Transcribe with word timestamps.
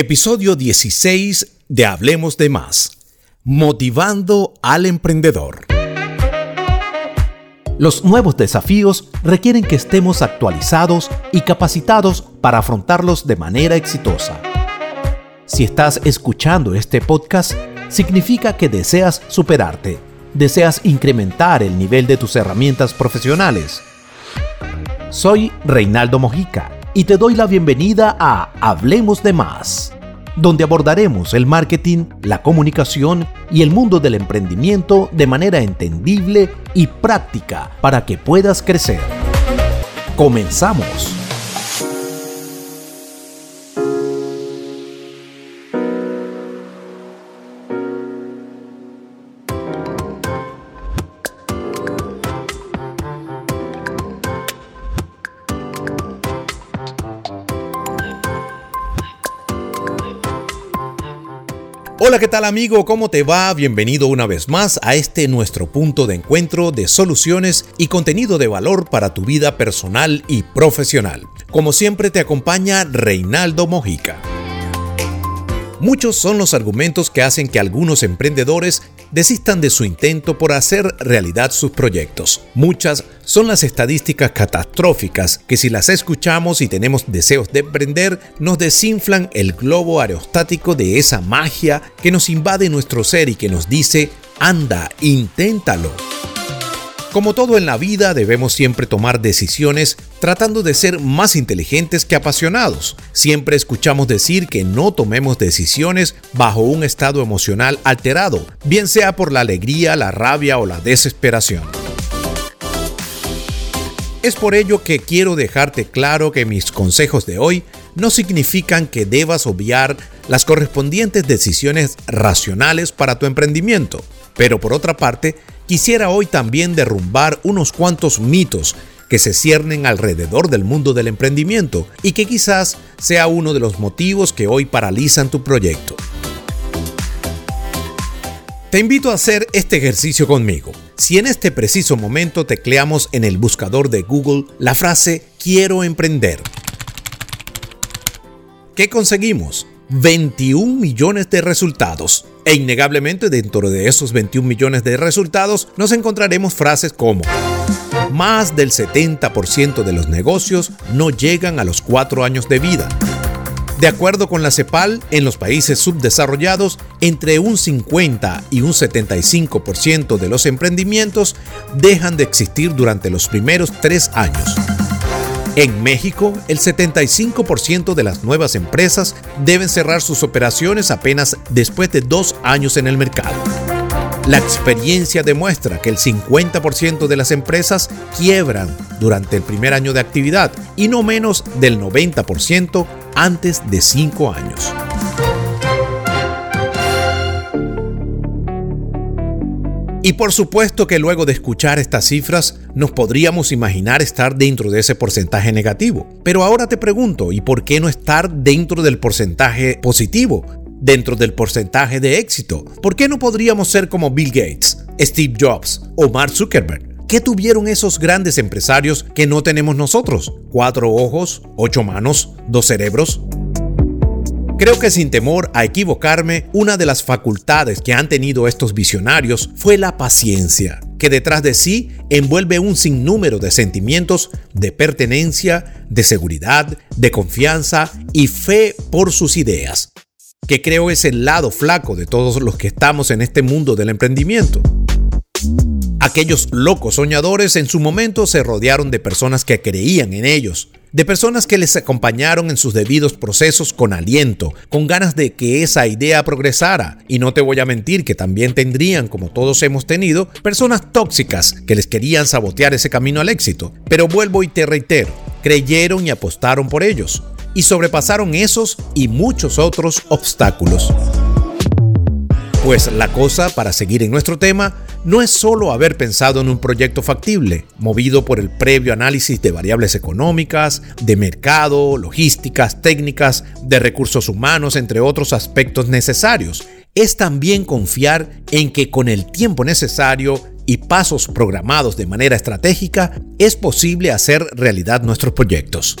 Episodio 0.00 0.54
16 0.54 1.56
de 1.68 1.84
Hablemos 1.84 2.36
de 2.36 2.48
Más. 2.48 2.92
Motivando 3.42 4.54
al 4.62 4.86
emprendedor. 4.86 5.66
Los 7.80 8.04
nuevos 8.04 8.36
desafíos 8.36 9.08
requieren 9.24 9.64
que 9.64 9.74
estemos 9.74 10.22
actualizados 10.22 11.10
y 11.32 11.40
capacitados 11.40 12.22
para 12.22 12.58
afrontarlos 12.58 13.26
de 13.26 13.34
manera 13.34 13.74
exitosa. 13.74 14.40
Si 15.46 15.64
estás 15.64 16.00
escuchando 16.04 16.76
este 16.76 17.00
podcast, 17.00 17.54
significa 17.88 18.56
que 18.56 18.68
deseas 18.68 19.20
superarte, 19.26 19.98
deseas 20.32 20.80
incrementar 20.84 21.64
el 21.64 21.76
nivel 21.76 22.06
de 22.06 22.16
tus 22.16 22.36
herramientas 22.36 22.94
profesionales. 22.94 23.80
Soy 25.10 25.50
Reinaldo 25.64 26.20
Mojica 26.20 26.77
y 26.94 27.04
te 27.04 27.16
doy 27.16 27.34
la 27.34 27.46
bienvenida 27.46 28.16
a 28.18 28.50
Hablemos 28.60 29.22
de 29.22 29.32
Más, 29.32 29.92
donde 30.36 30.64
abordaremos 30.64 31.34
el 31.34 31.46
marketing, 31.46 32.06
la 32.22 32.42
comunicación 32.42 33.26
y 33.50 33.62
el 33.62 33.70
mundo 33.70 34.00
del 34.00 34.14
emprendimiento 34.14 35.08
de 35.12 35.26
manera 35.26 35.60
entendible 35.60 36.50
y 36.74 36.86
práctica 36.86 37.70
para 37.80 38.04
que 38.04 38.18
puedas 38.18 38.62
crecer. 38.62 39.00
Comenzamos. 40.16 41.17
Hola, 62.08 62.18
¿qué 62.18 62.26
tal 62.26 62.46
amigo? 62.46 62.86
¿Cómo 62.86 63.10
te 63.10 63.22
va? 63.22 63.52
Bienvenido 63.52 64.06
una 64.06 64.26
vez 64.26 64.48
más 64.48 64.80
a 64.82 64.94
este 64.94 65.28
nuestro 65.28 65.70
punto 65.70 66.06
de 66.06 66.14
encuentro 66.14 66.70
de 66.70 66.88
soluciones 66.88 67.66
y 67.76 67.88
contenido 67.88 68.38
de 68.38 68.46
valor 68.46 68.88
para 68.88 69.12
tu 69.12 69.26
vida 69.26 69.58
personal 69.58 70.24
y 70.26 70.42
profesional. 70.42 71.24
Como 71.50 71.74
siempre 71.74 72.10
te 72.10 72.18
acompaña 72.18 72.84
Reinaldo 72.84 73.66
Mojica. 73.66 74.16
Muchos 75.80 76.16
son 76.16 76.38
los 76.38 76.54
argumentos 76.54 77.10
que 77.10 77.20
hacen 77.20 77.46
que 77.46 77.60
algunos 77.60 78.02
emprendedores 78.02 78.82
desistan 79.10 79.60
de 79.60 79.70
su 79.70 79.84
intento 79.84 80.38
por 80.38 80.52
hacer 80.52 80.94
realidad 80.98 81.50
sus 81.50 81.70
proyectos. 81.70 82.42
Muchas 82.54 83.04
son 83.24 83.46
las 83.46 83.62
estadísticas 83.62 84.32
catastróficas 84.32 85.40
que 85.46 85.56
si 85.56 85.70
las 85.70 85.88
escuchamos 85.88 86.60
y 86.60 86.68
tenemos 86.68 87.04
deseos 87.06 87.48
de 87.52 87.60
emprender, 87.60 88.20
nos 88.38 88.58
desinflan 88.58 89.30
el 89.32 89.52
globo 89.52 90.00
aerostático 90.00 90.74
de 90.74 90.98
esa 90.98 91.20
magia 91.20 91.82
que 92.02 92.10
nos 92.10 92.28
invade 92.28 92.68
nuestro 92.68 93.04
ser 93.04 93.28
y 93.28 93.34
que 93.34 93.48
nos 93.48 93.68
dice, 93.68 94.10
anda, 94.40 94.90
inténtalo. 95.00 95.92
Como 97.12 97.34
todo 97.34 97.56
en 97.56 97.64
la 97.64 97.78
vida, 97.78 98.12
debemos 98.12 98.52
siempre 98.52 98.86
tomar 98.86 99.20
decisiones 99.20 99.96
tratando 100.20 100.62
de 100.62 100.74
ser 100.74 101.00
más 101.00 101.36
inteligentes 101.36 102.04
que 102.04 102.16
apasionados. 102.16 102.96
Siempre 103.12 103.56
escuchamos 103.56 104.08
decir 104.08 104.46
que 104.46 104.64
no 104.64 104.92
tomemos 104.92 105.38
decisiones 105.38 106.14
bajo 106.32 106.60
un 106.60 106.84
estado 106.84 107.22
emocional 107.22 107.78
alterado, 107.84 108.46
bien 108.64 108.88
sea 108.88 109.14
por 109.14 109.32
la 109.32 109.40
alegría, 109.40 109.96
la 109.96 110.10
rabia 110.10 110.58
o 110.58 110.66
la 110.66 110.80
desesperación. 110.80 111.62
Es 114.22 114.34
por 114.34 114.54
ello 114.54 114.82
que 114.82 114.98
quiero 114.98 115.36
dejarte 115.36 115.84
claro 115.84 116.32
que 116.32 116.44
mis 116.44 116.72
consejos 116.72 117.24
de 117.24 117.38
hoy 117.38 117.62
no 117.94 118.10
significan 118.10 118.86
que 118.86 119.06
debas 119.06 119.46
obviar 119.46 119.96
las 120.28 120.44
correspondientes 120.44 121.26
decisiones 121.26 121.96
racionales 122.06 122.90
para 122.90 123.18
tu 123.18 123.26
emprendimiento. 123.26 124.02
Pero 124.36 124.58
por 124.58 124.72
otra 124.72 124.96
parte, 124.96 125.36
quisiera 125.66 126.10
hoy 126.10 126.26
también 126.26 126.74
derrumbar 126.74 127.38
unos 127.44 127.72
cuantos 127.72 128.18
mitos 128.18 128.74
que 129.08 129.18
se 129.18 129.32
ciernen 129.32 129.86
alrededor 129.86 130.48
del 130.48 130.64
mundo 130.64 130.94
del 130.94 131.08
emprendimiento 131.08 131.86
y 132.02 132.12
que 132.12 132.26
quizás 132.26 132.76
sea 132.98 133.26
uno 133.26 133.54
de 133.54 133.60
los 133.60 133.78
motivos 133.78 134.32
que 134.32 134.46
hoy 134.46 134.66
paralizan 134.66 135.30
tu 135.30 135.42
proyecto. 135.42 135.96
Te 138.70 138.78
invito 138.78 139.10
a 139.10 139.14
hacer 139.14 139.46
este 139.54 139.78
ejercicio 139.78 140.26
conmigo. 140.26 140.72
Si 140.98 141.16
en 141.16 141.26
este 141.26 141.50
preciso 141.50 141.96
momento 141.96 142.44
tecleamos 142.44 143.08
en 143.12 143.24
el 143.24 143.38
buscador 143.38 143.88
de 143.88 144.02
Google 144.02 144.44
la 144.58 144.74
frase 144.74 145.24
quiero 145.42 145.84
emprender, 145.84 146.42
¿qué 148.74 148.90
conseguimos? 148.90 149.66
21 149.88 150.74
millones 150.74 151.30
de 151.30 151.40
resultados. 151.40 152.26
E 152.44 152.54
innegablemente 152.54 153.30
dentro 153.30 153.70
de 153.70 153.88
esos 153.88 154.12
21 154.12 154.46
millones 154.46 154.84
de 154.84 154.98
resultados 154.98 155.68
nos 155.78 155.92
encontraremos 155.92 156.52
frases 156.52 156.92
como 156.92 157.22
más 158.10 158.56
del 158.56 158.70
70% 158.70 159.82
de 159.82 159.92
los 159.92 160.08
negocios 160.08 160.72
no 160.92 161.10
llegan 161.10 161.58
a 161.58 161.64
los 161.64 161.82
4 161.82 162.24
años 162.24 162.48
de 162.48 162.58
vida. 162.58 162.88
De 163.80 163.86
acuerdo 163.86 164.28
con 164.28 164.42
la 164.42 164.50
CEPAL, 164.50 165.00
en 165.12 165.24
los 165.24 165.36
países 165.36 165.78
subdesarrollados, 165.78 166.80
entre 167.00 167.38
un 167.38 167.56
50 167.56 168.42
y 168.50 168.62
un 168.62 168.72
75% 168.72 170.18
de 170.18 170.28
los 170.28 170.46
emprendimientos 170.46 171.36
dejan 171.74 172.16
de 172.16 172.24
existir 172.24 172.74
durante 172.74 173.08
los 173.08 173.28
primeros 173.28 173.70
tres 173.80 174.10
años. 174.14 174.56
En 175.54 175.82
México, 175.82 176.32
el 176.48 176.58
75% 176.58 177.94
de 177.94 178.02
las 178.02 178.24
nuevas 178.24 178.56
empresas 178.56 179.14
deben 179.44 179.68
cerrar 179.68 180.02
sus 180.02 180.24
operaciones 180.24 180.90
apenas 180.90 181.36
después 181.50 181.90
de 181.92 182.00
dos 182.00 182.34
años 182.42 182.76
en 182.76 182.88
el 182.88 182.96
mercado. 182.96 183.34
La 184.28 184.36
experiencia 184.36 185.22
demuestra 185.22 185.80
que 185.80 185.88
el 185.88 185.96
50% 185.96 187.06
de 187.06 187.16
las 187.16 187.30
empresas 187.30 187.88
quiebran 188.18 188.68
durante 189.00 189.36
el 189.36 189.42
primer 189.42 189.72
año 189.72 189.94
de 189.94 190.00
actividad 190.00 190.52
y 190.76 190.88
no 190.88 191.02
menos 191.02 191.42
del 191.60 191.80
90% 191.80 192.86
antes 193.14 193.62
de 193.70 193.80
cinco 193.80 194.30
años. 194.30 194.70
Y 200.02 200.12
por 200.12 200.30
supuesto 200.32 200.86
que 200.86 200.98
luego 200.98 201.24
de 201.24 201.32
escuchar 201.32 201.78
estas 201.78 202.04
cifras 202.04 202.60
nos 202.74 202.90
podríamos 202.90 203.50
imaginar 203.50 204.02
estar 204.02 204.36
dentro 204.36 204.70
de 204.70 204.80
ese 204.80 204.94
porcentaje 204.94 205.52
negativo. 205.52 206.06
Pero 206.22 206.44
ahora 206.44 206.66
te 206.66 206.76
pregunto, 206.76 207.32
¿y 207.32 207.40
por 207.40 207.64
qué 207.64 207.80
no 207.80 207.88
estar 207.88 208.30
dentro 208.30 208.82
del 208.82 208.98
porcentaje 208.98 209.78
positivo? 209.82 210.67
Dentro 210.80 211.16
del 211.16 211.34
porcentaje 211.34 212.00
de 212.00 212.18
éxito. 212.18 212.64
¿Por 212.82 212.94
qué 212.94 213.08
no 213.08 213.18
podríamos 213.18 213.68
ser 213.68 213.88
como 213.88 214.10
Bill 214.10 214.30
Gates, 214.30 214.78
Steve 215.00 215.34
Jobs 215.38 215.82
o 215.96 216.08
Mark 216.08 216.32
Zuckerberg? 216.32 217.06
¿Qué 217.08 217.20
tuvieron 217.20 217.68
esos 217.68 217.98
grandes 217.98 218.38
empresarios 218.38 219.04
que 219.14 219.26
no 219.26 219.42
tenemos 219.42 219.74
nosotros? 219.74 220.34
¿Cuatro 220.50 220.92
ojos? 220.92 221.42
¿Ocho 221.56 221.82
manos? 221.82 222.34
¿Dos 222.48 222.66
cerebros? 222.66 223.22
Creo 224.58 224.78
que 224.78 224.90
sin 224.90 225.10
temor 225.10 225.50
a 225.54 225.64
equivocarme, 225.64 226.50
una 226.52 226.76
de 226.76 226.84
las 226.84 227.02
facultades 227.02 227.80
que 227.80 227.94
han 227.94 228.08
tenido 228.08 228.46
estos 228.48 228.74
visionarios 228.74 229.50
fue 229.54 229.78
la 229.78 229.96
paciencia, 229.96 230.80
que 230.98 231.08
detrás 231.08 231.42
de 231.42 231.54
sí 231.54 231.90
envuelve 232.10 232.58
un 232.58 232.76
sinnúmero 232.76 233.38
de 233.38 233.52
sentimientos 233.52 234.30
de 234.52 234.72
pertenencia, 234.72 235.86
de 235.88 236.02
seguridad, 236.02 236.76
de 236.96 237.10
confianza 237.10 237.92
y 238.12 238.26
fe 238.26 238.74
por 238.90 239.12
sus 239.12 239.36
ideas, 239.36 239.92
que 240.48 240.62
creo 240.62 240.90
es 240.90 241.04
el 241.04 241.26
lado 241.26 241.50
flaco 241.50 241.94
de 241.94 242.06
todos 242.06 242.42
los 242.42 242.56
que 242.56 242.68
estamos 242.68 243.10
en 243.10 243.20
este 243.20 243.42
mundo 243.42 243.76
del 243.76 243.90
emprendimiento. 243.90 244.62
Aquellos 246.00 246.48
locos 246.52 246.94
soñadores 246.94 247.54
en 247.56 247.66
su 247.66 247.78
momento 247.80 248.26
se 248.26 248.42
rodearon 248.42 248.90
de 248.90 248.98
personas 248.98 249.44
que 249.44 249.60
creían 249.60 250.14
en 250.14 250.24
ellos, 250.24 250.70
de 250.90 251.04
personas 251.04 251.46
que 251.46 251.58
les 251.58 251.76
acompañaron 251.76 252.48
en 252.48 252.56
sus 252.56 252.72
debidos 252.72 253.12
procesos 253.12 253.74
con 253.74 253.92
aliento, 253.92 254.54
con 254.70 254.86
ganas 254.86 255.14
de 255.14 255.34
que 255.34 255.62
esa 255.62 255.86
idea 255.86 256.24
progresara. 256.24 256.96
Y 257.08 257.18
no 257.18 257.34
te 257.34 257.42
voy 257.42 257.60
a 257.60 257.66
mentir 257.66 258.06
que 258.06 258.14
también 258.14 258.54
tendrían, 258.54 259.06
como 259.06 259.28
todos 259.28 259.62
hemos 259.62 259.86
tenido, 259.86 260.30
personas 260.42 260.92
tóxicas 260.92 261.52
que 261.66 261.74
les 261.74 261.86
querían 261.86 262.26
sabotear 262.26 262.72
ese 262.72 262.88
camino 262.88 263.20
al 263.20 263.28
éxito. 263.28 263.74
Pero 263.90 264.08
vuelvo 264.08 264.42
y 264.42 264.48
te 264.48 264.64
reitero, 264.64 265.10
creyeron 265.42 266.06
y 266.06 266.10
apostaron 266.10 266.70
por 266.70 266.82
ellos, 266.82 267.22
y 267.54 267.62
sobrepasaron 267.62 268.34
esos 268.34 268.76
y 268.94 269.08
muchos 269.08 269.58
otros 269.58 270.02
obstáculos. 270.08 270.92
Pues 272.64 272.92
la 272.92 273.08
cosa, 273.08 273.48
para 273.50 273.72
seguir 273.72 274.02
en 274.02 274.10
nuestro 274.10 274.38
tema, 274.38 274.74
no 275.04 275.22
es 275.22 275.30
solo 275.30 275.72
haber 275.72 275.96
pensado 275.96 276.40
en 276.40 276.48
un 276.48 276.58
proyecto 276.58 277.02
factible, 277.02 277.64
movido 277.78 278.24
por 278.24 278.38
el 278.38 278.50
previo 278.50 278.92
análisis 278.92 279.40
de 279.40 279.52
variables 279.52 279.94
económicas, 279.94 280.82
de 281.00 281.16
mercado, 281.16 281.96
logísticas, 281.96 282.82
técnicas, 282.82 283.44
de 283.62 283.78
recursos 283.78 284.28
humanos, 284.28 284.76
entre 284.76 285.00
otros 285.00 285.32
aspectos 285.32 285.88
necesarios. 285.88 286.68
Es 286.94 287.16
también 287.16 287.64
confiar 287.64 288.42
en 288.50 288.72
que 288.72 288.90
con 288.90 289.08
el 289.08 289.30
tiempo 289.30 289.64
necesario 289.64 290.42
y 290.66 290.76
pasos 290.78 291.28
programados 291.28 291.96
de 291.96 292.06
manera 292.06 292.36
estratégica 292.36 293.12
es 293.38 293.56
posible 293.56 294.10
hacer 294.10 294.46
realidad 294.52 295.02
nuestros 295.02 295.32
proyectos. 295.32 295.96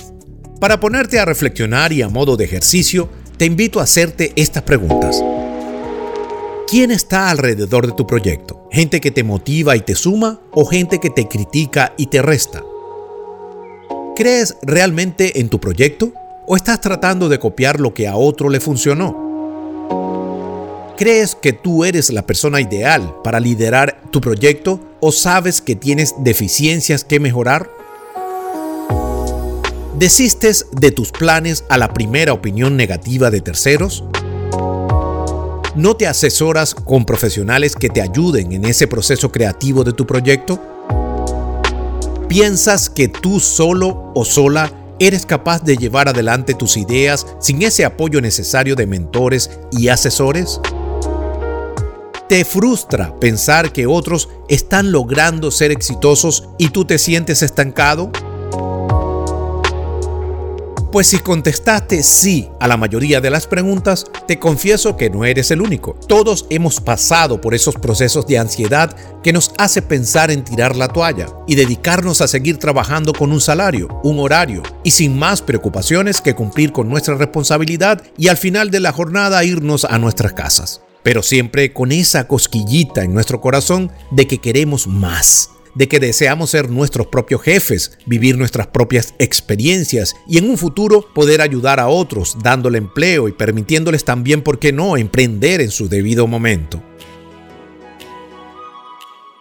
Para 0.60 0.80
ponerte 0.80 1.20
a 1.20 1.24
reflexionar 1.24 1.92
y 1.92 2.02
a 2.02 2.08
modo 2.08 2.36
de 2.36 2.44
ejercicio, 2.44 3.08
te 3.36 3.44
invito 3.44 3.78
a 3.78 3.84
hacerte 3.84 4.32
estas 4.34 4.64
preguntas. 4.64 5.22
¿Quién 6.66 6.90
está 6.90 7.30
alrededor 7.30 7.86
de 7.86 7.92
tu 7.92 8.08
proyecto? 8.08 8.66
¿Gente 8.72 9.00
que 9.00 9.12
te 9.12 9.22
motiva 9.22 9.76
y 9.76 9.82
te 9.82 9.94
suma 9.94 10.40
o 10.50 10.66
gente 10.66 10.98
que 10.98 11.10
te 11.10 11.28
critica 11.28 11.94
y 11.96 12.06
te 12.06 12.22
resta? 12.22 12.64
¿Crees 14.16 14.56
realmente 14.62 15.38
en 15.38 15.48
tu 15.48 15.60
proyecto 15.60 16.12
o 16.48 16.56
estás 16.56 16.80
tratando 16.80 17.28
de 17.28 17.38
copiar 17.38 17.78
lo 17.78 17.94
que 17.94 18.08
a 18.08 18.16
otro 18.16 18.48
le 18.48 18.58
funcionó? 18.58 19.28
¿Crees 20.96 21.36
que 21.36 21.52
tú 21.52 21.84
eres 21.84 22.10
la 22.10 22.26
persona 22.26 22.60
ideal 22.60 23.14
para 23.22 23.38
liderar 23.38 24.00
tu 24.10 24.20
proyecto 24.20 24.80
o 24.98 25.12
sabes 25.12 25.60
que 25.60 25.76
tienes 25.76 26.16
deficiencias 26.18 27.04
que 27.04 27.20
mejorar? 27.20 27.70
¿Desistes 29.98 30.66
de 30.70 30.92
tus 30.92 31.10
planes 31.10 31.64
a 31.68 31.76
la 31.76 31.92
primera 31.92 32.32
opinión 32.32 32.76
negativa 32.76 33.32
de 33.32 33.40
terceros? 33.40 34.04
¿No 35.74 35.96
te 35.96 36.06
asesoras 36.06 36.72
con 36.72 37.04
profesionales 37.04 37.74
que 37.74 37.88
te 37.88 38.00
ayuden 38.00 38.52
en 38.52 38.64
ese 38.64 38.86
proceso 38.86 39.32
creativo 39.32 39.82
de 39.82 39.92
tu 39.92 40.06
proyecto? 40.06 40.62
¿Piensas 42.28 42.88
que 42.88 43.08
tú 43.08 43.40
solo 43.40 44.12
o 44.14 44.24
sola 44.24 44.70
eres 45.00 45.26
capaz 45.26 45.64
de 45.64 45.76
llevar 45.76 46.08
adelante 46.08 46.54
tus 46.54 46.76
ideas 46.76 47.26
sin 47.40 47.62
ese 47.62 47.84
apoyo 47.84 48.20
necesario 48.20 48.76
de 48.76 48.86
mentores 48.86 49.50
y 49.72 49.88
asesores? 49.88 50.60
¿Te 52.28 52.44
frustra 52.44 53.18
pensar 53.18 53.72
que 53.72 53.88
otros 53.88 54.28
están 54.48 54.92
logrando 54.92 55.50
ser 55.50 55.72
exitosos 55.72 56.50
y 56.56 56.68
tú 56.68 56.84
te 56.84 56.98
sientes 56.98 57.42
estancado? 57.42 58.12
Pues 60.90 61.08
si 61.08 61.18
contestaste 61.18 62.02
sí 62.02 62.48
a 62.60 62.66
la 62.66 62.78
mayoría 62.78 63.20
de 63.20 63.28
las 63.28 63.46
preguntas, 63.46 64.06
te 64.26 64.38
confieso 64.38 64.96
que 64.96 65.10
no 65.10 65.26
eres 65.26 65.50
el 65.50 65.60
único. 65.60 65.94
Todos 66.08 66.46
hemos 66.48 66.80
pasado 66.80 67.42
por 67.42 67.54
esos 67.54 67.74
procesos 67.74 68.26
de 68.26 68.38
ansiedad 68.38 68.96
que 69.22 69.34
nos 69.34 69.52
hace 69.58 69.82
pensar 69.82 70.30
en 70.30 70.44
tirar 70.44 70.76
la 70.76 70.88
toalla 70.88 71.26
y 71.46 71.56
dedicarnos 71.56 72.22
a 72.22 72.28
seguir 72.28 72.56
trabajando 72.56 73.12
con 73.12 73.32
un 73.32 73.40
salario, 73.42 74.00
un 74.02 74.18
horario 74.18 74.62
y 74.82 74.92
sin 74.92 75.18
más 75.18 75.42
preocupaciones 75.42 76.22
que 76.22 76.34
cumplir 76.34 76.72
con 76.72 76.88
nuestra 76.88 77.16
responsabilidad 77.16 78.02
y 78.16 78.28
al 78.28 78.38
final 78.38 78.70
de 78.70 78.80
la 78.80 78.92
jornada 78.92 79.44
irnos 79.44 79.84
a 79.84 79.98
nuestras 79.98 80.32
casas. 80.32 80.80
Pero 81.02 81.22
siempre 81.22 81.74
con 81.74 81.92
esa 81.92 82.26
cosquillita 82.26 83.04
en 83.04 83.12
nuestro 83.12 83.42
corazón 83.42 83.92
de 84.10 84.26
que 84.26 84.38
queremos 84.38 84.86
más 84.86 85.50
de 85.78 85.86
que 85.86 86.00
deseamos 86.00 86.50
ser 86.50 86.68
nuestros 86.68 87.06
propios 87.06 87.40
jefes, 87.40 87.92
vivir 88.04 88.36
nuestras 88.36 88.66
propias 88.66 89.14
experiencias 89.20 90.16
y 90.26 90.38
en 90.38 90.50
un 90.50 90.58
futuro 90.58 91.06
poder 91.14 91.40
ayudar 91.40 91.78
a 91.78 91.86
otros 91.86 92.36
dándole 92.42 92.78
empleo 92.78 93.28
y 93.28 93.32
permitiéndoles 93.32 94.04
también, 94.04 94.42
¿por 94.42 94.58
qué 94.58 94.72
no?, 94.72 94.96
emprender 94.96 95.60
en 95.60 95.70
su 95.70 95.88
debido 95.88 96.26
momento. 96.26 96.82